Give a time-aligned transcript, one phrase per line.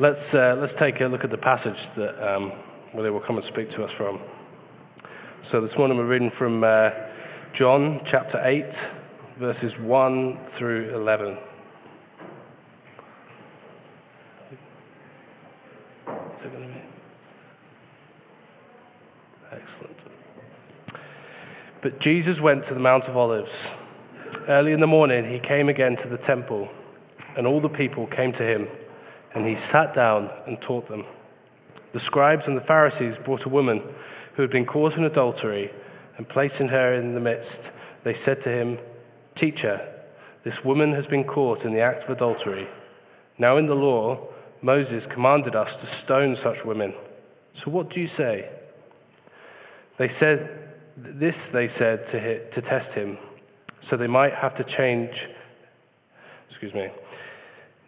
[0.00, 2.52] Let's, uh, let's take a look at the passage that um,
[2.94, 4.20] Willie will come and speak to us from.
[5.50, 6.90] So this morning we're reading from uh,
[7.58, 8.64] John chapter 8,
[9.40, 11.36] verses 1 through 11.
[19.50, 19.96] Excellent.
[21.82, 23.48] But Jesus went to the Mount of Olives.
[24.48, 26.68] Early in the morning he came again to the temple,
[27.36, 28.68] and all the people came to him
[29.38, 31.04] and he sat down and taught them.
[31.94, 33.80] The scribes and the Pharisees brought a woman
[34.34, 35.70] who had been caught in adultery,
[36.16, 37.60] and placing her in the midst,
[38.04, 38.78] they said to him,
[39.40, 39.78] Teacher,
[40.44, 42.66] this woman has been caught in the act of adultery.
[43.38, 44.26] Now in the law,
[44.60, 46.92] Moses commanded us to stone such women.
[47.64, 48.48] So what do you say?
[50.00, 53.18] They said, This they said to, hit, to test him,
[53.88, 55.10] so they might have to change.
[56.50, 56.88] Excuse me.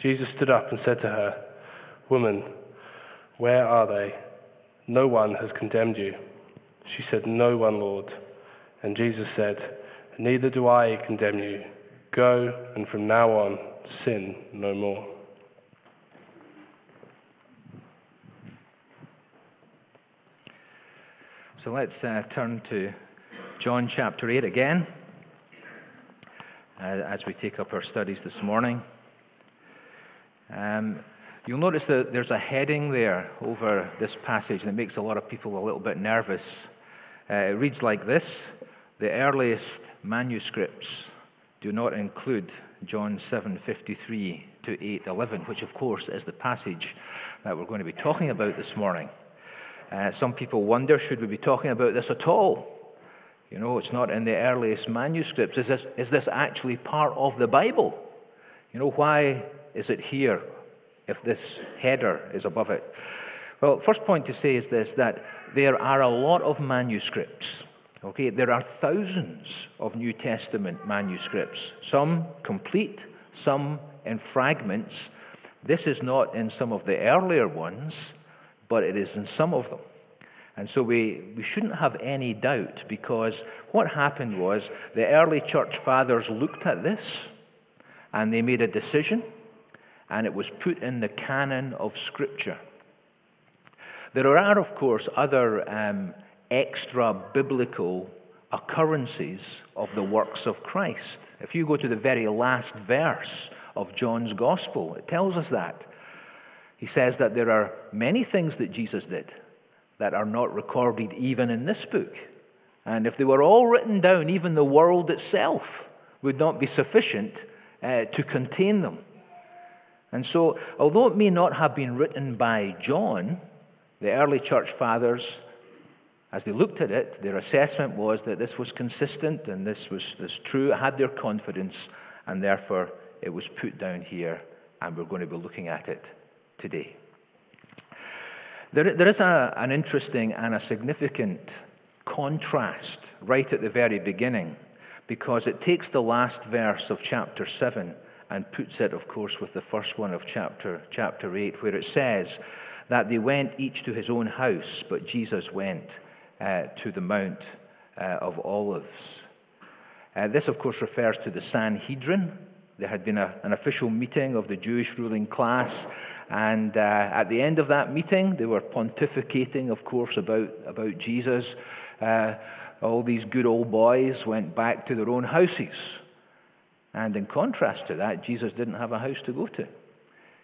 [0.00, 1.44] Jesus stood up and said to her,
[2.10, 2.42] Woman,
[3.38, 4.14] where are they?
[4.86, 6.12] No one has condemned you.
[6.96, 8.10] She said, No one, Lord.
[8.82, 9.56] And Jesus said,
[10.18, 11.62] Neither do I condemn you.
[12.14, 13.58] Go, and from now on,
[14.04, 15.06] sin no more.
[21.64, 22.92] So let's uh, turn to
[23.62, 24.86] John chapter 8 again
[26.78, 28.82] uh, as we take up our studies this morning.
[30.52, 31.00] Um,
[31.46, 35.28] you'll notice that there's a heading there over this passage that makes a lot of
[35.28, 36.40] people a little bit nervous.
[37.30, 38.22] Uh, it reads like this
[39.00, 39.64] The earliest
[40.02, 40.86] manuscripts
[41.60, 42.50] do not include
[42.84, 46.86] John 7:53 to 8:11, which of course is the passage
[47.44, 49.08] that we're going to be talking about this morning.
[49.90, 52.66] Uh, some people wonder, should we be talking about this at all?
[53.50, 55.56] You know, it's not in the earliest manuscripts.
[55.56, 57.94] Is this, is this actually part of the Bible?
[58.72, 60.40] You know, why is it here
[61.08, 61.38] if this
[61.80, 62.82] header is above it?
[63.60, 65.16] Well, first point to say is this that
[65.54, 67.46] there are a lot of manuscripts.
[68.04, 69.46] Okay, there are thousands
[69.78, 71.58] of New Testament manuscripts,
[71.90, 72.98] some complete,
[73.44, 74.92] some in fragments.
[75.66, 77.94] This is not in some of the earlier ones,
[78.68, 79.78] but it is in some of them.
[80.56, 83.32] And so we, we shouldn't have any doubt because
[83.72, 84.60] what happened was
[84.94, 87.00] the early church fathers looked at this
[88.12, 89.22] and they made a decision
[90.14, 92.56] and it was put in the canon of Scripture.
[94.14, 96.14] There are, of course, other um,
[96.52, 98.08] extra biblical
[98.52, 99.40] occurrences
[99.74, 101.18] of the works of Christ.
[101.40, 103.26] If you go to the very last verse
[103.74, 105.82] of John's Gospel, it tells us that.
[106.76, 109.32] He says that there are many things that Jesus did
[109.98, 112.12] that are not recorded even in this book.
[112.84, 115.62] And if they were all written down, even the world itself
[116.22, 117.32] would not be sufficient
[117.82, 118.98] uh, to contain them.
[120.14, 123.36] And so, although it may not have been written by John,
[124.00, 125.20] the early church fathers,
[126.32, 130.02] as they looked at it, their assessment was that this was consistent and this was,
[130.20, 131.74] this true, it had their confidence,
[132.28, 132.90] and therefore
[133.22, 134.40] it was put down here,
[134.82, 136.04] and we're going to be looking at it
[136.60, 136.94] today.
[138.72, 141.40] There, there is a, an interesting and a significant
[142.06, 144.54] contrast right at the very beginning
[145.08, 147.94] because it takes the last verse of chapter 7
[148.34, 151.84] and puts it, of course, with the first one of chapter, chapter 8, where it
[151.94, 152.26] says
[152.90, 155.84] that they went each to his own house, but Jesus went
[156.40, 157.38] uh, to the Mount
[157.96, 158.86] uh, of Olives.
[160.16, 162.32] Uh, this, of course, refers to the Sanhedrin.
[162.80, 165.70] There had been a, an official meeting of the Jewish ruling class,
[166.28, 170.98] and uh, at the end of that meeting, they were pontificating, of course, about, about
[170.98, 171.44] Jesus.
[172.02, 172.34] Uh,
[172.82, 175.76] all these good old boys went back to their own houses
[176.94, 179.66] and in contrast to that, Jesus didn't have a house to go to.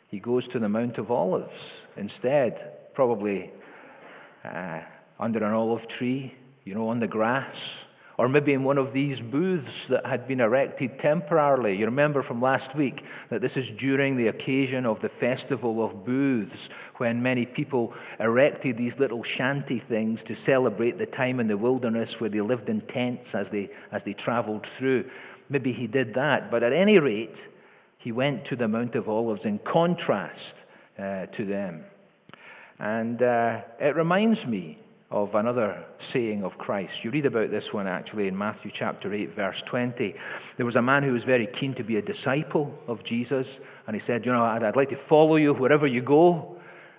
[0.08, 1.52] He goes to the Mount of Olives
[1.96, 3.50] instead, probably
[4.44, 4.80] uh,
[5.18, 7.54] under an olive tree, you know, on the grass,
[8.18, 11.76] or maybe in one of these booths that had been erected temporarily.
[11.76, 13.00] You remember from last week
[13.30, 16.52] that this is during the occasion of the Festival of Booths,
[16.98, 22.10] when many people erected these little shanty things to celebrate the time in the wilderness
[22.18, 25.04] where they lived in tents as they, as they traveled through.
[25.50, 27.34] Maybe he did that, but at any rate,
[27.98, 30.54] he went to the Mount of Olives in contrast
[30.98, 31.84] uh, to them.
[32.78, 34.78] And uh, it reminds me
[35.10, 36.92] of another saying of Christ.
[37.02, 40.14] You read about this one actually in Matthew chapter 8, verse 20.
[40.56, 43.46] There was a man who was very keen to be a disciple of Jesus,
[43.86, 46.56] and he said, You know, I'd, I'd like to follow you wherever you go.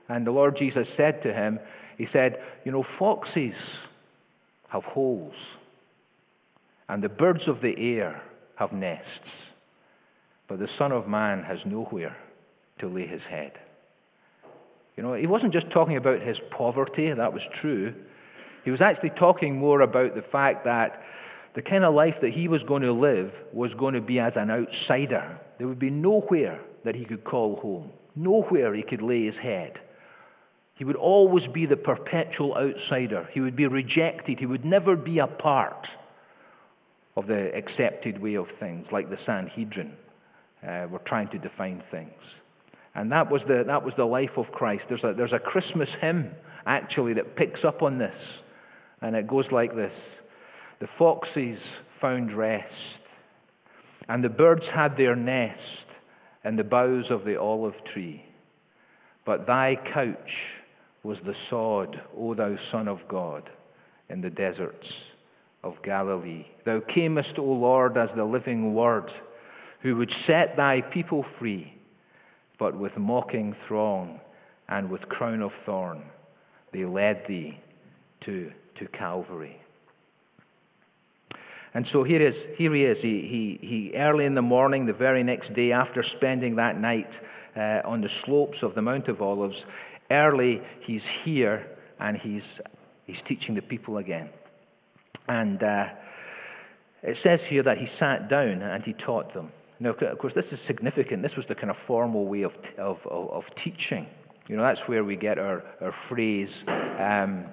[0.09, 1.57] And the Lord Jesus said to him,
[1.97, 3.55] He said, You know, foxes
[4.67, 5.33] have holes,
[6.89, 8.21] and the birds of the air
[8.61, 9.07] have nests,
[10.47, 12.15] but the Son of Man has nowhere
[12.79, 13.53] to lay his head.
[14.95, 17.93] You know, he wasn't just talking about his poverty, that was true.
[18.63, 21.01] He was actually talking more about the fact that
[21.55, 24.33] the kind of life that he was going to live was going to be as
[24.35, 25.39] an outsider.
[25.57, 29.79] There would be nowhere that he could call home, nowhere he could lay his head.
[30.75, 33.27] He would always be the perpetual outsider.
[33.33, 34.37] He would be rejected.
[34.39, 35.87] He would never be a part
[37.21, 39.93] of the accepted way of things, like the Sanhedrin
[40.67, 42.11] uh, were trying to define things.
[42.95, 44.83] And that was the, that was the life of Christ.
[44.89, 46.31] There's a, there's a Christmas hymn,
[46.65, 48.15] actually, that picks up on this.
[49.01, 49.93] And it goes like this
[50.79, 51.59] The foxes
[52.01, 52.65] found rest,
[54.09, 55.59] and the birds had their nest
[56.43, 58.25] in the boughs of the olive tree.
[59.25, 60.17] But thy couch
[61.03, 63.49] was the sod, O thou Son of God,
[64.09, 64.87] in the deserts
[65.63, 66.45] of Galilee.
[66.65, 69.09] Thou camest, O Lord, as the living Word,
[69.81, 71.73] who would set thy people free
[72.61, 74.19] but with mocking throng
[74.69, 76.03] and with crown of thorn,
[76.71, 77.59] they led thee
[78.23, 79.59] to, to Calvary.
[81.73, 82.97] And so here, is, here he is.
[83.01, 87.09] He, he, he, early in the morning, the very next day, after spending that night
[87.57, 89.55] uh, on the slopes of the Mount of Olives,
[90.11, 91.65] early he's here
[91.99, 92.43] and he's,
[93.05, 94.29] he's teaching the people again.
[95.31, 95.85] And uh,
[97.03, 99.49] it says here that he sat down and he taught them.
[99.79, 101.23] Now, of course, this is significant.
[101.23, 104.07] This was the kind of formal way of, of, of, teaching.
[104.47, 107.45] You know, that's where we get our, our phrase, um,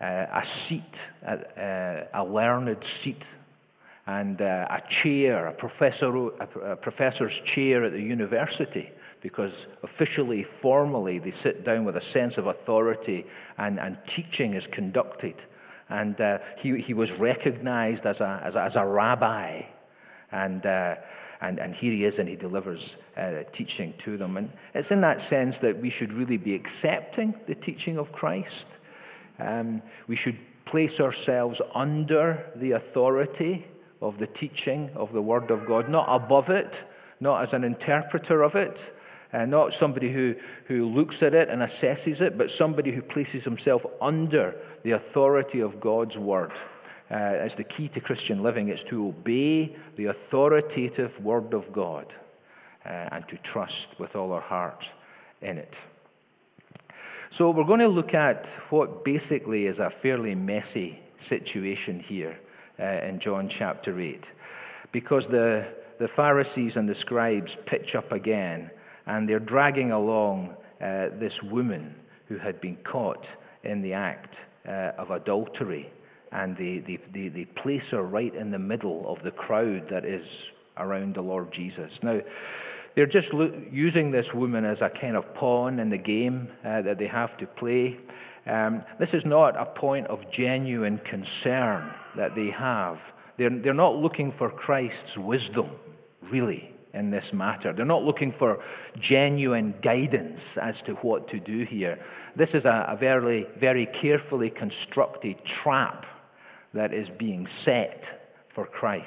[0.00, 0.94] uh, a seat,
[1.26, 3.22] a, a, learned seat,
[4.06, 8.88] and uh, a chair, a, professor, a, professor's chair at the university,
[9.20, 9.52] because
[9.82, 13.26] officially, formally, they sit down with a sense of authority
[13.58, 15.34] and, and teaching is conducted.
[15.90, 19.60] And uh, he, he was recognized as a, as a, as a rabbi.
[20.32, 20.94] And uh,
[21.40, 22.80] and, and here he is, and he delivers
[23.16, 24.36] uh, teaching to them.
[24.36, 28.66] And it's in that sense that we should really be accepting the teaching of Christ.
[29.38, 33.66] Um, we should place ourselves under the authority
[34.02, 36.70] of the teaching of the Word of God, not above it,
[37.20, 38.76] not as an interpreter of it,
[39.32, 40.34] uh, not somebody who,
[40.66, 44.54] who looks at it and assesses it, but somebody who places himself under
[44.84, 46.50] the authority of God's Word
[47.10, 48.68] uh, as the key to Christian living.
[48.68, 52.06] It's to obey the authoritative Word of God
[52.84, 54.82] uh, and to trust with all our heart
[55.42, 55.72] in it.
[57.38, 60.98] So, we're going to look at what basically is a fairly messy
[61.28, 62.36] situation here
[62.80, 64.20] uh, in John chapter 8.
[64.92, 65.66] Because the,
[66.00, 68.70] the Pharisees and the scribes pitch up again,
[69.06, 71.94] and they're dragging along uh, this woman
[72.28, 73.24] who had been caught
[73.64, 74.34] in the act
[74.68, 75.90] uh, of adultery
[76.32, 80.04] and they, they, they, they place her right in the middle of the crowd that
[80.04, 80.24] is
[80.76, 81.90] around the Lord Jesus.
[82.02, 82.20] Now,
[82.94, 86.82] they're just lo- using this woman as a kind of pawn in the game uh,
[86.82, 87.98] that they have to play.
[88.46, 92.98] Um, this is not a point of genuine concern that they have.
[93.38, 95.70] They're, they're not looking for Christ's wisdom,
[96.30, 97.72] really, in this matter.
[97.72, 98.58] They're not looking for
[99.00, 101.98] genuine guidance as to what to do here.
[102.36, 106.04] This is a, a very, very carefully constructed trap
[106.74, 108.02] that is being set
[108.54, 109.06] for Christ.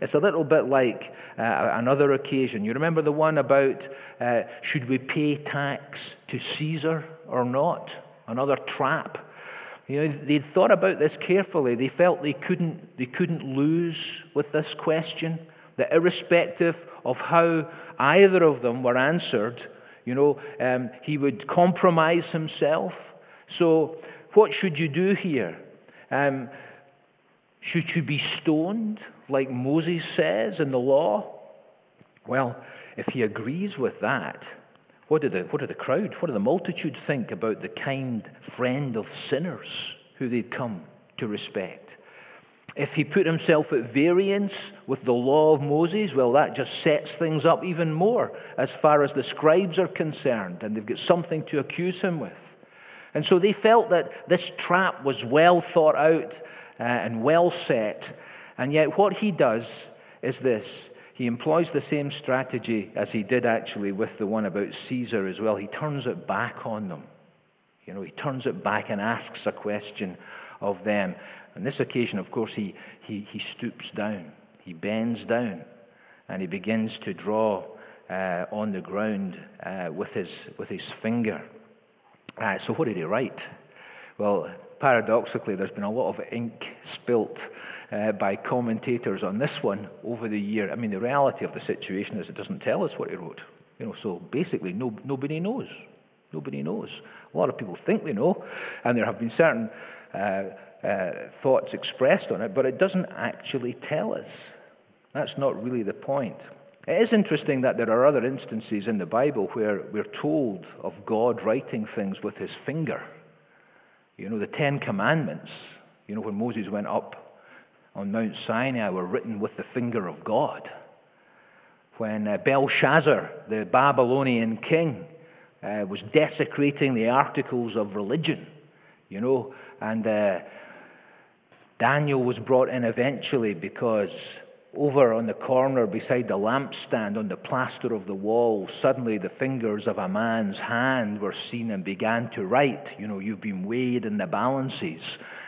[0.00, 1.02] It's a little bit like
[1.38, 2.64] uh, another occasion.
[2.64, 3.80] You remember the one about
[4.20, 5.82] uh, should we pay tax
[6.30, 7.88] to Caesar or not?
[8.28, 9.18] Another trap.
[9.88, 11.74] You know, they'd thought about this carefully.
[11.74, 13.96] They felt they couldn't, they couldn't lose
[14.36, 15.38] with this question.
[15.80, 16.74] That irrespective
[17.06, 17.66] of how
[17.98, 19.58] either of them were answered,
[20.04, 22.92] you know, um, he would compromise himself.
[23.58, 23.96] So,
[24.34, 25.58] what should you do here?
[26.10, 26.50] Um,
[27.72, 31.40] should you be stoned, like Moses says in the law?
[32.28, 32.62] Well,
[32.98, 34.38] if he agrees with that,
[35.08, 38.28] what do the, what do the crowd, what do the multitude think about the kind
[38.54, 39.66] friend of sinners
[40.18, 40.82] who they'd come
[41.20, 41.89] to respect?
[42.76, 44.52] If he put himself at variance
[44.86, 49.02] with the law of Moses, well, that just sets things up even more as far
[49.02, 52.32] as the scribes are concerned, and they've got something to accuse him with.
[53.14, 56.32] And so they felt that this trap was well thought out
[56.78, 58.02] uh, and well set.
[58.56, 59.62] And yet, what he does
[60.22, 60.64] is this
[61.20, 65.38] he employs the same strategy as he did actually with the one about Caesar as
[65.38, 65.54] well.
[65.54, 67.02] He turns it back on them.
[67.84, 70.16] You know, he turns it back and asks a question
[70.62, 71.14] of them.
[71.56, 72.74] On this occasion, of course, he,
[73.06, 75.62] he, he stoops down, he bends down,
[76.28, 77.64] and he begins to draw
[78.08, 80.28] uh, on the ground uh, with, his,
[80.58, 81.42] with his finger.
[82.42, 83.38] Uh, so, what did he write?
[84.18, 84.46] Well,
[84.80, 86.52] paradoxically, there's been a lot of ink
[86.94, 87.36] spilt
[87.92, 90.70] uh, by commentators on this one over the year.
[90.70, 93.40] I mean, the reality of the situation is it doesn't tell us what he wrote.
[93.78, 95.66] You know, so basically, no, nobody knows.
[96.32, 96.88] Nobody knows.
[97.34, 98.44] A lot of people think they know,
[98.84, 99.68] and there have been certain
[100.14, 100.42] uh,
[100.82, 101.10] uh,
[101.42, 104.28] thoughts expressed on it, but it doesn't actually tell us.
[105.14, 106.36] That's not really the point.
[106.86, 110.92] It is interesting that there are other instances in the Bible where we're told of
[111.04, 113.02] God writing things with his finger.
[114.16, 115.50] You know, the Ten Commandments,
[116.06, 117.38] you know, when Moses went up
[117.94, 120.68] on Mount Sinai were written with the finger of God.
[121.98, 125.04] When uh, Belshazzar, the Babylonian king,
[125.62, 128.46] uh, was desecrating the articles of religion,
[129.10, 130.38] you know, and uh,
[131.80, 134.10] Daniel was brought in eventually because
[134.76, 139.30] over on the corner beside the lampstand on the plaster of the wall, suddenly the
[139.38, 142.84] fingers of a man's hand were seen and began to write.
[142.98, 145.00] You know, you've been weighed in the balances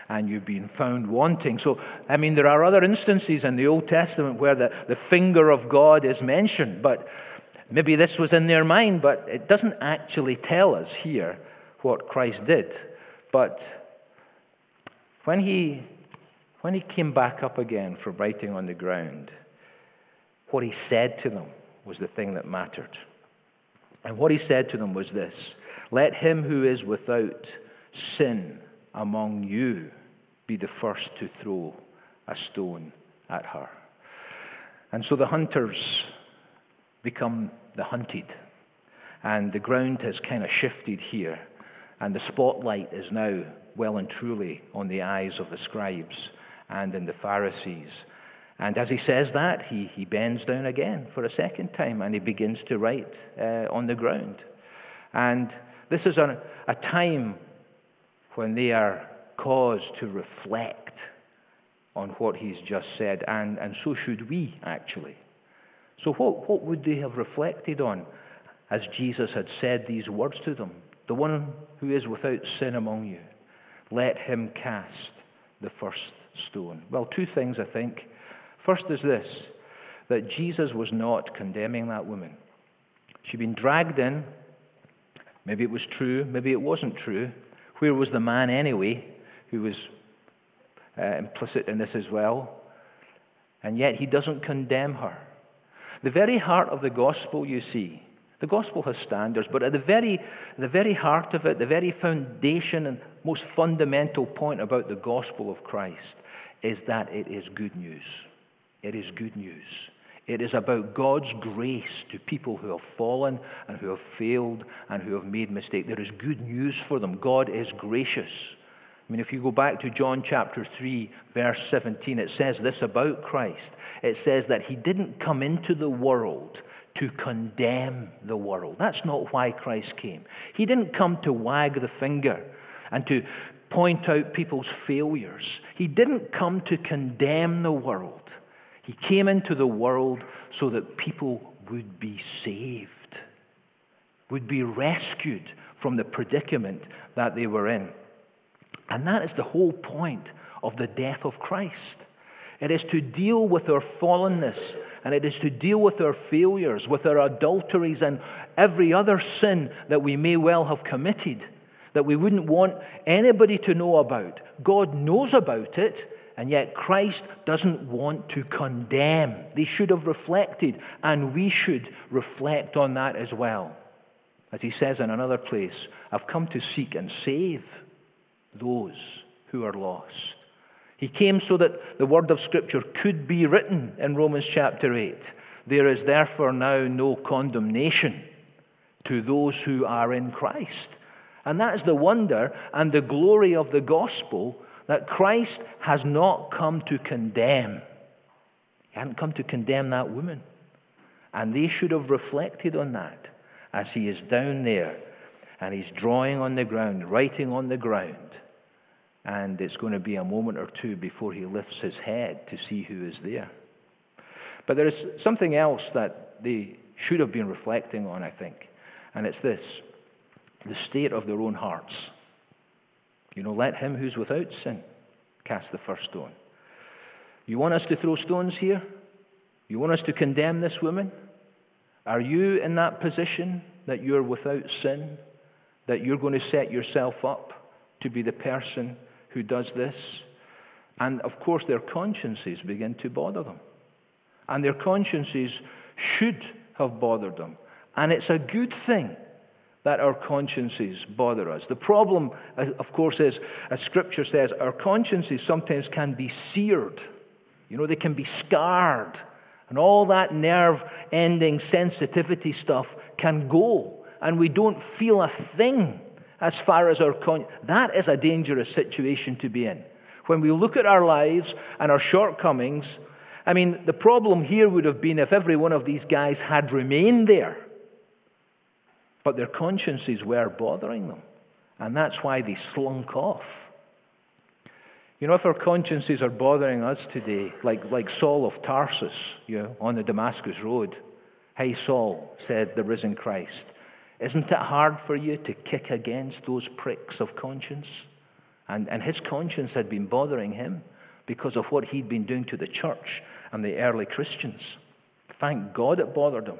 [0.08, 1.60] and you've been found wanting.
[1.62, 1.76] So,
[2.08, 5.68] I mean, there are other instances in the Old Testament where the, the finger of
[5.70, 7.06] God is mentioned, but
[7.70, 11.38] maybe this was in their mind, but it doesn't actually tell us here
[11.82, 12.66] what Christ did.
[13.32, 13.58] But
[15.24, 15.82] when he,
[16.62, 19.30] when he came back up again from writing on the ground,
[20.50, 21.46] what he said to them
[21.84, 22.96] was the thing that mattered.
[24.04, 25.34] And what he said to them was this
[25.90, 27.46] Let him who is without
[28.16, 28.58] sin
[28.94, 29.90] among you
[30.46, 31.74] be the first to throw
[32.28, 32.92] a stone
[33.28, 33.68] at her.
[34.92, 35.76] And so the hunters
[37.02, 38.26] become the hunted.
[39.24, 41.38] And the ground has kind of shifted here.
[42.00, 43.44] And the spotlight is now
[43.76, 46.14] well and truly on the eyes of the scribes
[46.72, 47.90] and in the Pharisees.
[48.58, 52.14] And as he says that, he, he bends down again for a second time and
[52.14, 53.08] he begins to write
[53.40, 54.36] uh, on the ground.
[55.12, 55.50] And
[55.90, 57.34] this is a, a time
[58.34, 60.90] when they are caused to reflect
[61.94, 65.16] on what he's just said, and, and so should we, actually.
[66.02, 68.06] So, what, what would they have reflected on
[68.70, 70.70] as Jesus had said these words to them?
[71.08, 73.20] The one who is without sin among you,
[73.90, 74.94] let him cast
[75.60, 75.98] the first
[76.50, 76.82] stone.
[76.90, 77.98] Well, two things, I think.
[78.64, 79.26] First is this
[80.08, 82.36] that Jesus was not condemning that woman.
[83.30, 84.24] She'd been dragged in.
[85.44, 87.30] Maybe it was true, maybe it wasn't true.
[87.78, 89.04] Where was the man anyway
[89.50, 89.74] who was
[90.98, 92.60] uh, implicit in this as well?
[93.62, 95.16] And yet he doesn't condemn her.
[96.04, 98.02] The very heart of the gospel, you see,
[98.42, 100.20] the gospel has standards, but at the very,
[100.58, 105.48] the very heart of it, the very foundation and most fundamental point about the gospel
[105.48, 106.16] of Christ
[106.64, 108.02] is that it is good news.
[108.82, 109.62] It is good news.
[110.26, 115.00] It is about God's grace to people who have fallen and who have failed and
[115.00, 115.86] who have made mistakes.
[115.86, 117.18] There is good news for them.
[117.22, 118.30] God is gracious.
[119.08, 122.74] I mean, if you go back to John chapter 3, verse 17, it says this
[122.82, 123.58] about Christ.
[124.02, 126.58] It says that he didn't come into the world
[126.98, 128.76] to condemn the world.
[128.78, 130.24] That's not why Christ came.
[130.56, 132.44] He didn't come to wag the finger
[132.90, 133.22] and to
[133.70, 135.44] point out people's failures.
[135.76, 138.20] He didn't come to condemn the world.
[138.84, 140.20] He came into the world
[140.60, 142.90] so that people would be saved,
[144.30, 145.48] would be rescued
[145.80, 146.82] from the predicament
[147.16, 147.88] that they were in.
[148.90, 150.24] And that is the whole point
[150.62, 151.74] of the death of Christ.
[152.60, 154.58] It is to deal with our fallenness,
[155.04, 158.20] and it is to deal with our failures, with our adulteries, and
[158.56, 161.42] every other sin that we may well have committed
[161.94, 162.74] that we wouldn't want
[163.06, 164.40] anybody to know about.
[164.62, 165.94] God knows about it,
[166.36, 169.34] and yet Christ doesn't want to condemn.
[169.56, 173.76] They should have reflected, and we should reflect on that as well.
[174.52, 175.72] As he says in another place,
[176.10, 177.62] I've come to seek and save
[178.58, 178.92] those
[179.50, 180.12] who are lost.
[181.02, 185.16] He came so that the word of Scripture could be written in Romans chapter 8.
[185.66, 188.22] There is therefore now no condemnation
[189.08, 190.70] to those who are in Christ.
[191.44, 194.54] And that is the wonder and the glory of the gospel
[194.86, 197.82] that Christ has not come to condemn.
[198.92, 200.40] He hadn't come to condemn that woman.
[201.34, 203.26] And they should have reflected on that
[203.72, 204.96] as he is down there
[205.60, 208.16] and he's drawing on the ground, writing on the ground.
[209.24, 212.56] And it's going to be a moment or two before he lifts his head to
[212.68, 213.50] see who is there.
[214.66, 216.76] But there is something else that they
[217.08, 218.56] should have been reflecting on, I think,
[219.14, 219.60] and it's this
[220.64, 221.92] the state of their own hearts.
[223.34, 224.80] You know, let him who's without sin
[225.44, 226.30] cast the first stone.
[227.46, 228.82] You want us to throw stones here?
[229.68, 231.10] You want us to condemn this woman?
[232.06, 235.18] Are you in that position that you're without sin?
[235.88, 237.50] That you're going to set yourself up
[238.02, 238.96] to be the person
[239.34, 239.94] who does this?
[241.00, 243.60] And of course, their consciences begin to bother them.
[244.48, 245.50] And their consciences
[246.18, 246.40] should
[246.78, 247.56] have bothered them.
[247.96, 249.16] And it's a good thing
[249.84, 251.62] that our consciences bother us.
[251.68, 253.34] The problem, uh, of course, is,
[253.70, 257.00] as Scripture says, our consciences sometimes can be seared.
[257.68, 259.16] You know, they can be scarred.
[259.68, 260.76] And all that nerve
[261.12, 262.86] ending sensitivity stuff
[263.18, 264.04] can go.
[264.20, 266.00] And we don't feel a thing
[266.42, 267.50] as far as our conscience.
[267.66, 269.82] That is a dangerous situation to be in.
[270.26, 271.46] When we look at our lives
[271.80, 272.84] and our shortcomings,
[273.46, 276.72] I mean, the problem here would have been if every one of these guys had
[276.72, 277.56] remained there.
[279.24, 281.22] But their consciences were bothering them.
[281.78, 283.42] And that's why they slunk off.
[285.20, 289.12] You know, if our consciences are bothering us today, like, like Saul of Tarsus,
[289.46, 290.96] you know, on the Damascus Road,
[291.56, 293.50] Hey, Saul, said the risen Christ,
[294.22, 297.86] isn't it hard for you to kick against those pricks of conscience?
[298.68, 300.82] And, and his conscience had been bothering him
[301.26, 304.60] because of what he'd been doing to the church and the early Christians.
[305.40, 306.58] Thank God it bothered him.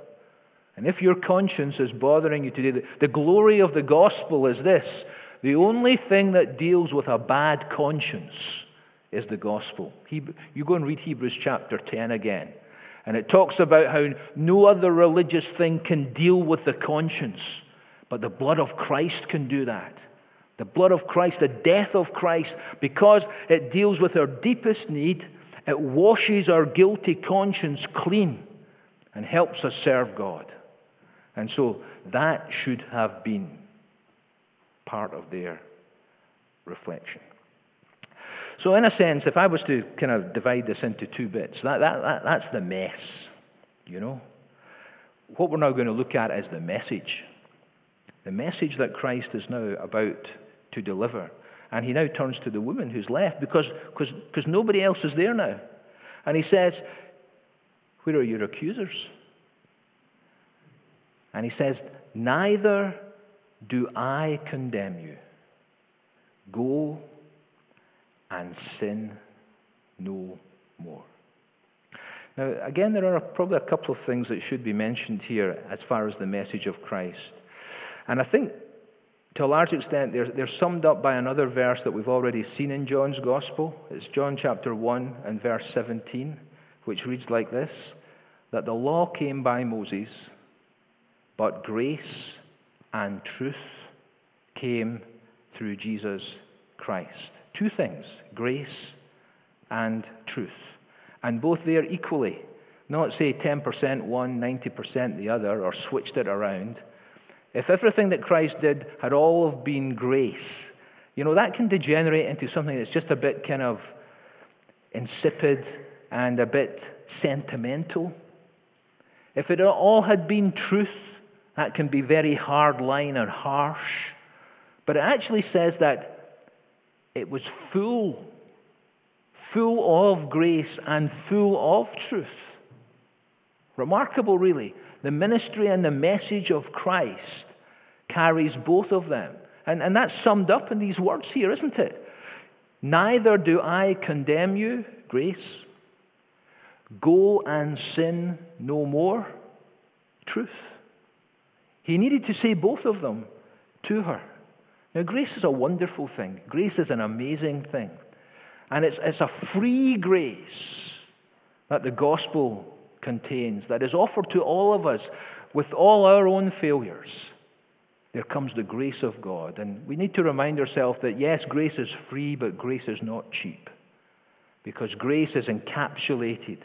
[0.76, 4.56] And if your conscience is bothering you today, the, the glory of the gospel is
[4.64, 4.84] this
[5.42, 8.32] the only thing that deals with a bad conscience
[9.10, 9.92] is the gospel.
[10.08, 12.48] You go and read Hebrews chapter 10 again.
[13.04, 17.40] And it talks about how no other religious thing can deal with the conscience,
[18.08, 19.96] but the blood of Christ can do that.
[20.58, 25.22] The blood of Christ, the death of Christ, because it deals with our deepest need,
[25.66, 28.46] it washes our guilty conscience clean
[29.14, 30.46] and helps us serve God.
[31.34, 31.82] And so
[32.12, 33.58] that should have been
[34.86, 35.60] part of their
[36.64, 37.20] reflection.
[38.62, 41.56] So, in a sense, if I was to kind of divide this into two bits,
[41.64, 42.90] that, that, that, that's the mess,
[43.86, 44.20] you know.
[45.36, 47.24] What we're now going to look at is the message.
[48.24, 50.26] The message that Christ is now about
[50.72, 51.30] to deliver.
[51.72, 53.64] And he now turns to the woman who's left because
[53.96, 55.58] cause, cause nobody else is there now.
[56.26, 56.74] And he says,
[58.04, 58.94] Where are your accusers?
[61.34, 61.76] And he says,
[62.14, 62.94] Neither
[63.68, 65.16] do I condemn you.
[66.52, 66.98] Go
[68.32, 69.12] and sin
[69.98, 70.38] no
[70.78, 71.04] more.
[72.36, 75.78] Now, again, there are probably a couple of things that should be mentioned here as
[75.88, 77.18] far as the message of Christ.
[78.08, 78.52] And I think,
[79.36, 82.70] to a large extent, they're, they're summed up by another verse that we've already seen
[82.70, 83.74] in John's Gospel.
[83.90, 86.38] It's John chapter 1 and verse 17,
[86.86, 87.70] which reads like this
[88.50, 90.08] That the law came by Moses,
[91.36, 92.00] but grace
[92.94, 93.54] and truth
[94.58, 95.02] came
[95.58, 96.22] through Jesus
[96.78, 97.10] Christ.
[97.58, 98.66] Two things grace
[99.70, 100.50] and truth.
[101.22, 102.38] And both there equally.
[102.88, 106.76] Not say 10% one, 90% the other, or switched it around.
[107.54, 110.34] If everything that Christ did had all of been grace,
[111.14, 113.78] you know, that can degenerate into something that's just a bit kind of
[114.92, 115.64] insipid
[116.10, 116.80] and a bit
[117.22, 118.12] sentimental.
[119.34, 120.88] If it all had been truth,
[121.56, 123.78] that can be very hard line and harsh.
[124.86, 126.11] But it actually says that
[127.14, 128.24] it was full,
[129.52, 132.26] full of grace and full of truth.
[133.76, 134.74] Remarkable, really.
[135.02, 137.20] The ministry and the message of Christ
[138.08, 139.34] carries both of them.
[139.66, 142.02] And, and that's summed up in these words here, isn't it?
[142.82, 145.36] Neither do I condemn you, grace.
[147.00, 149.26] Go and sin no more,
[150.26, 150.48] truth.
[151.84, 153.26] He needed to say both of them
[153.88, 154.20] to her.
[154.94, 157.90] Now, grace is a wonderful thing, grace is an amazing thing.
[158.70, 160.36] And it's, it's a free grace
[161.68, 162.64] that the gospel
[163.02, 165.00] contains, that is offered to all of us
[165.54, 167.08] with all our own failures.
[168.14, 169.58] There comes the grace of God.
[169.58, 173.24] And we need to remind ourselves that yes, grace is free, but grace is not
[173.42, 173.68] cheap.
[174.64, 176.58] Because grace is encapsulated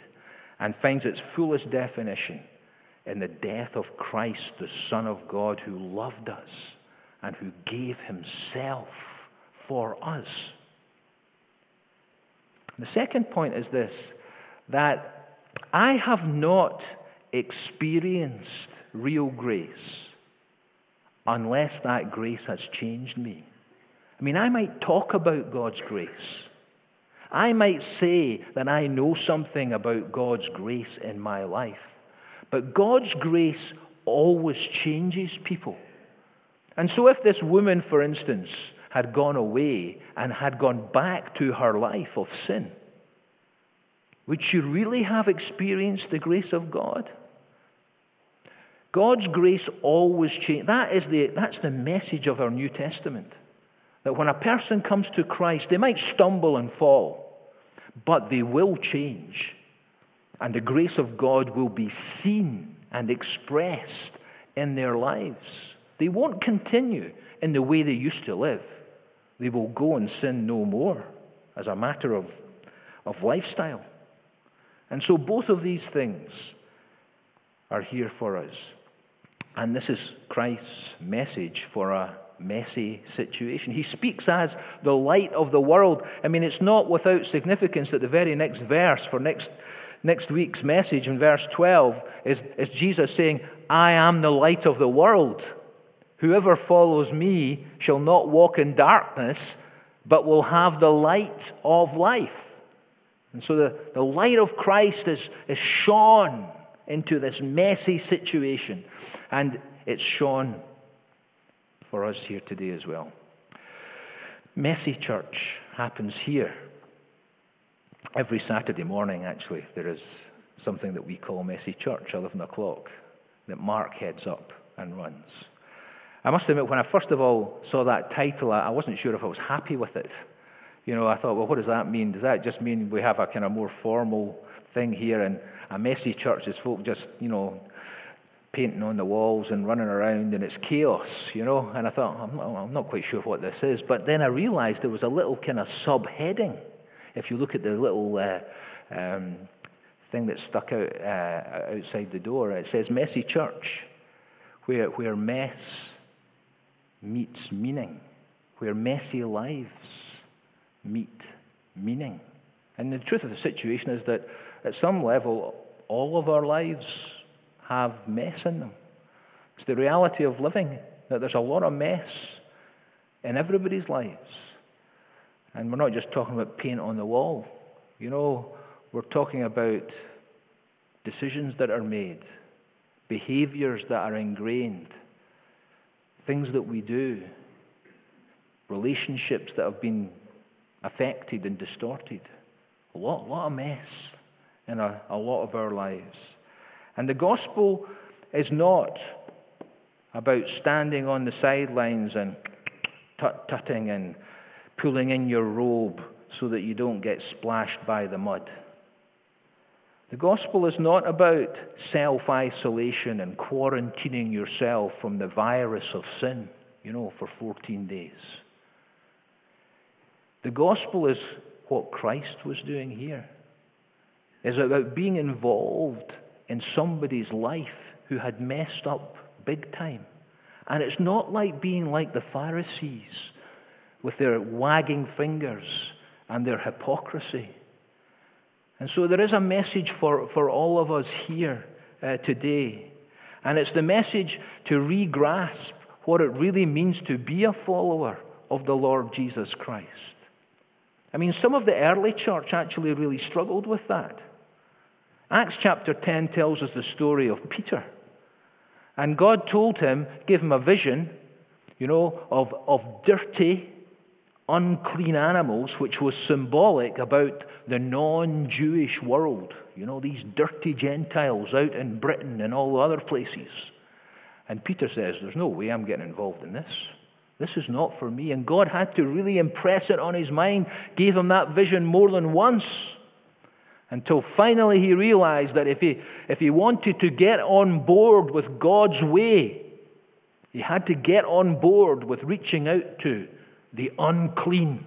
[0.59, 2.41] and finds its fullest definition
[3.05, 6.49] in the death of Christ, the Son of God, who loved us
[7.27, 8.87] and who gave himself
[9.67, 10.27] for us.
[12.79, 13.91] The second point is this
[14.69, 15.39] that
[15.73, 16.79] I have not
[17.33, 18.47] experienced
[18.93, 19.69] real grace
[21.25, 23.45] unless that grace has changed me.
[24.19, 26.09] I mean, I might talk about God's grace.
[27.29, 31.75] I might say that I know something about God's grace in my life.
[32.51, 33.57] But God's grace
[34.05, 35.75] always changes people.
[36.77, 38.47] And so, if this woman, for instance,
[38.89, 42.71] had gone away and had gone back to her life of sin,
[44.27, 47.09] would she really have experienced the grace of God?
[48.93, 50.67] God's grace always changes.
[50.67, 53.31] That is the, that's the message of our New Testament.
[54.03, 57.51] That when a person comes to Christ, they might stumble and fall,
[58.05, 59.35] but they will change.
[60.39, 61.91] And the grace of God will be
[62.23, 64.17] seen and expressed
[64.55, 65.37] in their lives.
[65.99, 68.61] They won't continue in the way they used to live.
[69.39, 71.03] They will go and sin no more
[71.55, 72.25] as a matter of,
[73.05, 73.81] of lifestyle.
[74.89, 76.29] And so both of these things
[77.69, 78.53] are here for us.
[79.55, 79.97] And this is
[80.29, 80.63] Christ's
[81.01, 83.73] message for a messy situation.
[83.73, 84.49] He speaks as
[84.83, 86.03] the light of the world.
[86.23, 89.47] I mean, it's not without significance that the very next verse for next,
[90.03, 94.77] next week's message in verse 12 is, is Jesus saying, I am the light of
[94.79, 95.41] the world.
[96.17, 99.37] Whoever follows me shall not walk in darkness,
[100.05, 102.29] but will have the light of life.
[103.33, 106.49] And so the, the light of Christ is, is shone
[106.87, 108.83] into this messy situation.
[109.31, 110.55] And it's shone
[111.91, 113.11] for us here today as well.
[114.55, 115.35] Messy church
[115.75, 116.53] happens here.
[118.17, 119.99] Every Saturday morning, actually, there is
[120.65, 122.89] something that we call Messy Church, 11 o'clock,
[123.47, 125.25] that Mark heads up and runs.
[126.27, 129.23] I must admit, when I first of all saw that title, I wasn't sure if
[129.23, 130.09] I was happy with it.
[130.83, 132.11] You know, I thought, well, what does that mean?
[132.11, 134.37] Does that just mean we have a kind of more formal
[134.73, 137.57] thing here and a messy church is folk just, you know,
[138.51, 141.71] painting on the walls and running around and it's chaos, you know.
[141.73, 143.79] And I thought, I'm not, quite sure what this is.
[143.87, 146.59] But then I realized there was a little kind of subheading.
[147.15, 149.37] If you look at the little uh, um,
[150.11, 153.63] thing that stuck out uh, outside the door, it says Messy Church,
[154.65, 155.55] where, where mess
[157.07, 157.99] meets meaning,
[158.57, 159.69] where messy lives
[160.83, 161.09] meet
[161.75, 162.19] meaning.
[162.77, 164.27] And the truth of the situation is that
[164.65, 165.55] at some level,
[165.87, 166.85] all of our lives
[167.67, 168.71] have mess in them.
[169.57, 170.77] It's the reality of living
[171.09, 172.07] that there's a lot of mess
[173.23, 174.17] in everybody's lives.
[175.53, 177.45] And we're not just talking about paint on the wall.
[177.99, 178.53] You know,
[178.91, 179.83] we're talking about
[181.03, 182.19] decisions that are made,
[183.07, 184.87] behaviors that are ingrained,
[186.27, 187.23] things that we do,
[188.69, 190.09] relationships that have been
[190.83, 192.21] affected and distorted.
[192.93, 193.87] A lot, lot of mess
[194.67, 196.17] in a, a lot of our lives.
[196.97, 197.85] And the gospel
[198.33, 198.91] is not
[200.13, 202.35] about standing on the sidelines and
[203.19, 204.15] tut tutting and
[204.77, 206.01] pulling in your robe
[206.39, 208.49] so that you don't get splashed by the mud.
[210.09, 211.53] The gospel is not about
[211.91, 216.47] self isolation and quarantining yourself from the virus of sin,
[216.83, 218.11] you know, for 14 days.
[220.43, 221.17] The gospel is
[221.67, 223.27] what Christ was doing here.
[224.43, 226.13] It's about being involved
[226.47, 227.65] in somebody's life
[228.07, 229.15] who had messed up
[229.45, 230.05] big time.
[230.67, 233.01] And it's not like being like the Pharisees
[234.03, 235.65] with their wagging fingers
[236.29, 237.49] and their hypocrisy.
[238.79, 241.65] And so there is a message for, for all of us here
[242.03, 242.91] uh, today.
[243.43, 244.37] And it's the message
[244.67, 245.73] to re grasp
[246.05, 248.17] what it really means to be a follower
[248.49, 249.87] of the Lord Jesus Christ.
[251.13, 254.19] I mean, some of the early church actually really struggled with that.
[255.29, 257.83] Acts chapter 10 tells us the story of Peter.
[258.95, 261.09] And God told him, gave him a vision,
[261.77, 263.69] you know, of, of dirty,
[264.49, 269.53] unclean animals, which was symbolic about the non Jewish world.
[269.75, 273.49] You know, these dirty Gentiles out in Britain and all the other places.
[274.49, 276.71] And Peter says, There's no way I'm getting involved in this.
[277.39, 278.31] This is not for me.
[278.31, 280.65] And God had to really impress it on his mind,
[280.97, 282.63] gave him that vision more than once.
[283.89, 288.59] Until finally he realized that if he, if he wanted to get on board with
[288.59, 289.61] God's way,
[290.51, 293.27] he had to get on board with reaching out to
[293.77, 294.83] the unclean.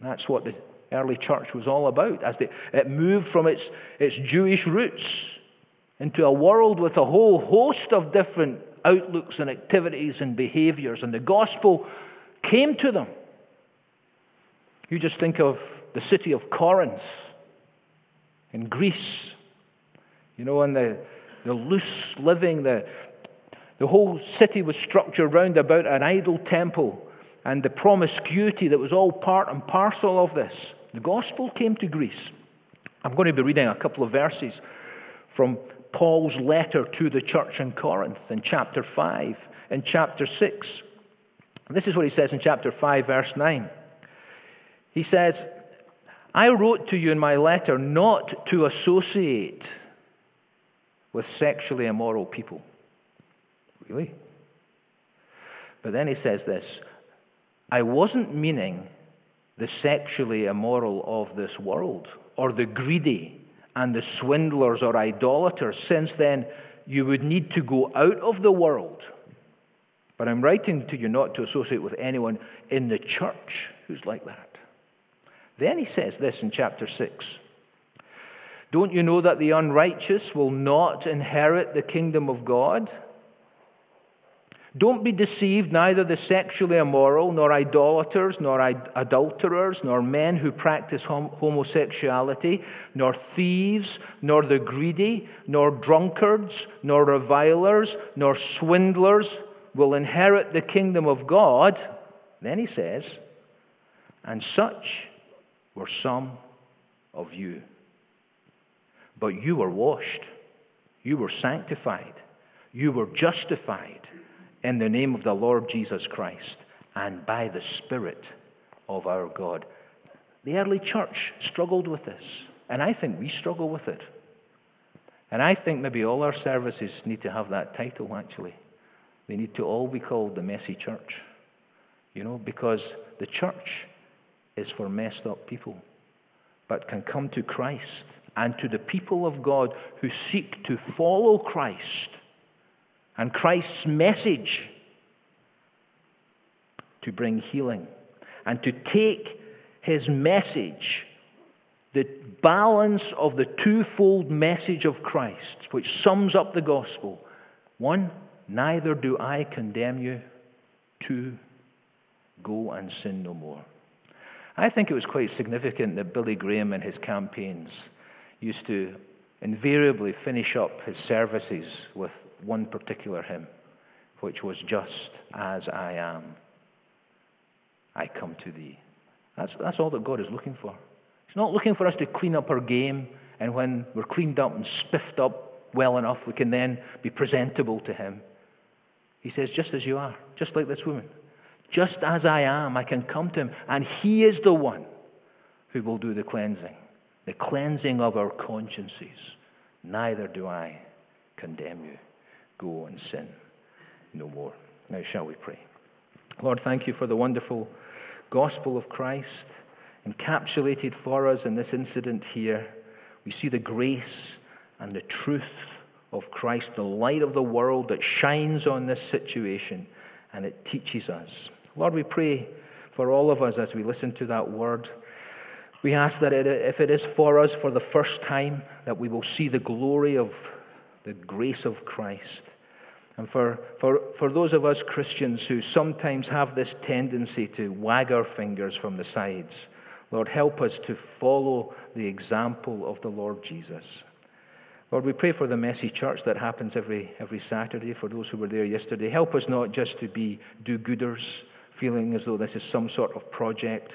[0.00, 0.54] That's what the
[0.92, 3.60] early church was all about as they, it moved from its,
[3.98, 5.02] its Jewish roots
[6.00, 11.12] into a world with a whole host of different outlooks and activities and behaviors, and
[11.12, 11.86] the gospel
[12.50, 13.06] came to them.
[14.88, 15.56] You just think of
[15.94, 17.00] the city of Corinth
[18.52, 18.94] in Greece,
[20.36, 20.96] you know, and the,
[21.44, 21.82] the loose
[22.18, 22.84] living, the,
[23.78, 27.06] the whole city was structured round about an idol temple
[27.44, 30.52] and the promiscuity that was all part and parcel of this.
[30.92, 32.12] The gospel came to Greece.
[33.02, 34.52] I'm going to be reading a couple of verses
[35.36, 35.58] from
[35.92, 39.34] Paul's letter to the church in Corinth in chapter 5
[39.70, 40.66] and chapter 6.
[41.70, 43.70] This is what he says in chapter 5, verse 9.
[44.92, 45.34] He says,
[46.34, 49.62] I wrote to you in my letter not to associate
[51.12, 52.60] with sexually immoral people.
[53.88, 54.12] Really?
[55.82, 56.64] But then he says this
[57.72, 58.88] I wasn't meaning
[59.58, 63.40] the sexually immoral of this world, or the greedy
[63.76, 66.46] and the swindlers or idolaters, since then
[66.86, 69.00] you would need to go out of the world.
[70.18, 72.38] But I'm writing to you not to associate with anyone
[72.70, 73.34] in the church
[73.86, 74.50] who's like that.
[75.58, 77.12] Then he says this in chapter 6
[78.72, 82.90] Don't you know that the unrighteous will not inherit the kingdom of God?
[84.78, 88.60] Don't be deceived, neither the sexually immoral, nor idolaters, nor
[88.94, 92.62] adulterers, nor men who practice homosexuality,
[92.94, 93.88] nor thieves,
[94.22, 96.52] nor the greedy, nor drunkards,
[96.84, 99.26] nor revilers, nor swindlers
[99.74, 101.76] will inherit the kingdom of God.
[102.40, 103.02] Then he says,
[104.24, 104.84] and such
[105.74, 106.38] were some
[107.12, 107.60] of you.
[109.18, 110.22] But you were washed,
[111.02, 112.14] you were sanctified,
[112.72, 114.00] you were justified
[114.62, 116.56] in the name of the Lord Jesus Christ
[116.94, 118.22] and by the Spirit
[118.88, 119.64] of our God.
[120.44, 121.16] The early church
[121.50, 122.22] struggled with this,
[122.68, 124.00] and I think we struggle with it.
[125.30, 128.54] And I think maybe all our services need to have that title, actually.
[129.28, 131.12] They need to all be called the messy church.
[132.14, 132.80] You know, because
[133.20, 133.54] the church
[134.56, 135.76] is for messed up people,
[136.68, 138.04] but can come to Christ
[138.36, 139.70] and to the people of God
[140.00, 141.78] who seek to follow Christ
[143.20, 144.48] and Christ's message
[147.02, 147.86] to bring healing
[148.46, 149.28] and to take
[149.82, 151.04] his message,
[151.92, 152.04] the
[152.42, 155.36] balance of the twofold message of Christ,
[155.70, 157.18] which sums up the gospel.
[157.76, 158.10] One,
[158.48, 160.22] neither do I condemn you.
[161.06, 161.36] Two,
[162.42, 163.62] go and sin no more.
[164.56, 167.68] I think it was quite significant that Billy Graham in his campaigns
[168.40, 168.94] used to
[169.42, 172.10] invariably finish up his services with
[172.44, 173.46] one particular hymn,
[174.20, 176.34] which was Just as I am,
[177.94, 178.78] I come to thee.
[179.36, 180.76] That's, that's all that God is looking for.
[181.26, 184.54] He's not looking for us to clean up our game, and when we're cleaned up
[184.54, 188.20] and spiffed up well enough, we can then be presentable to Him.
[189.20, 191.04] He says, Just as you are, just like this woman.
[191.72, 194.86] Just as I am, I can come to him, and he is the one
[195.72, 196.74] who will do the cleansing,
[197.26, 199.16] the cleansing of our consciences.
[199.84, 200.80] Neither do I
[201.36, 201.96] condemn you.
[202.60, 203.26] Go and sin
[204.12, 204.52] no more.
[204.90, 205.58] Now, shall we pray?
[206.42, 207.66] Lord, thank you for the wonderful
[208.30, 209.26] gospel of Christ
[210.06, 212.66] encapsulated for us in this incident here.
[213.24, 214.02] We see the grace
[214.78, 215.42] and the truth
[216.12, 219.86] of Christ, the light of the world that shines on this situation,
[220.32, 221.28] and it teaches us.
[221.76, 222.48] Lord, we pray
[222.96, 224.88] for all of us as we listen to that word.
[225.82, 229.08] We ask that it, if it is for us for the first time, that we
[229.08, 230.30] will see the glory of
[231.04, 232.22] the grace of Christ.
[233.20, 238.12] And for, for, for those of us Christians who sometimes have this tendency to wag
[238.12, 239.52] our fingers from the sides,
[240.10, 243.84] Lord, help us to follow the example of the Lord Jesus.
[244.90, 248.38] Lord, we pray for the messy church that happens every, every Saturday, for those who
[248.38, 249.10] were there yesterday.
[249.10, 251.20] Help us not just to be do gooders
[251.78, 253.92] feeling as though this is some sort of project,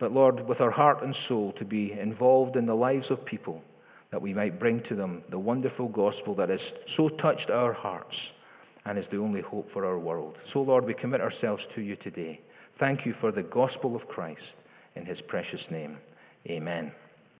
[0.00, 3.62] but Lord, with our heart and soul, to be involved in the lives of people,
[4.10, 6.60] that we might bring to them the wonderful gospel that has
[6.96, 8.16] so touched our hearts
[8.88, 10.34] and is the only hope for our world.
[10.52, 12.40] So, Lord, we commit ourselves to you today.
[12.80, 14.40] Thank you for the gospel of Christ.
[14.96, 15.98] In his precious name,
[16.48, 16.90] amen.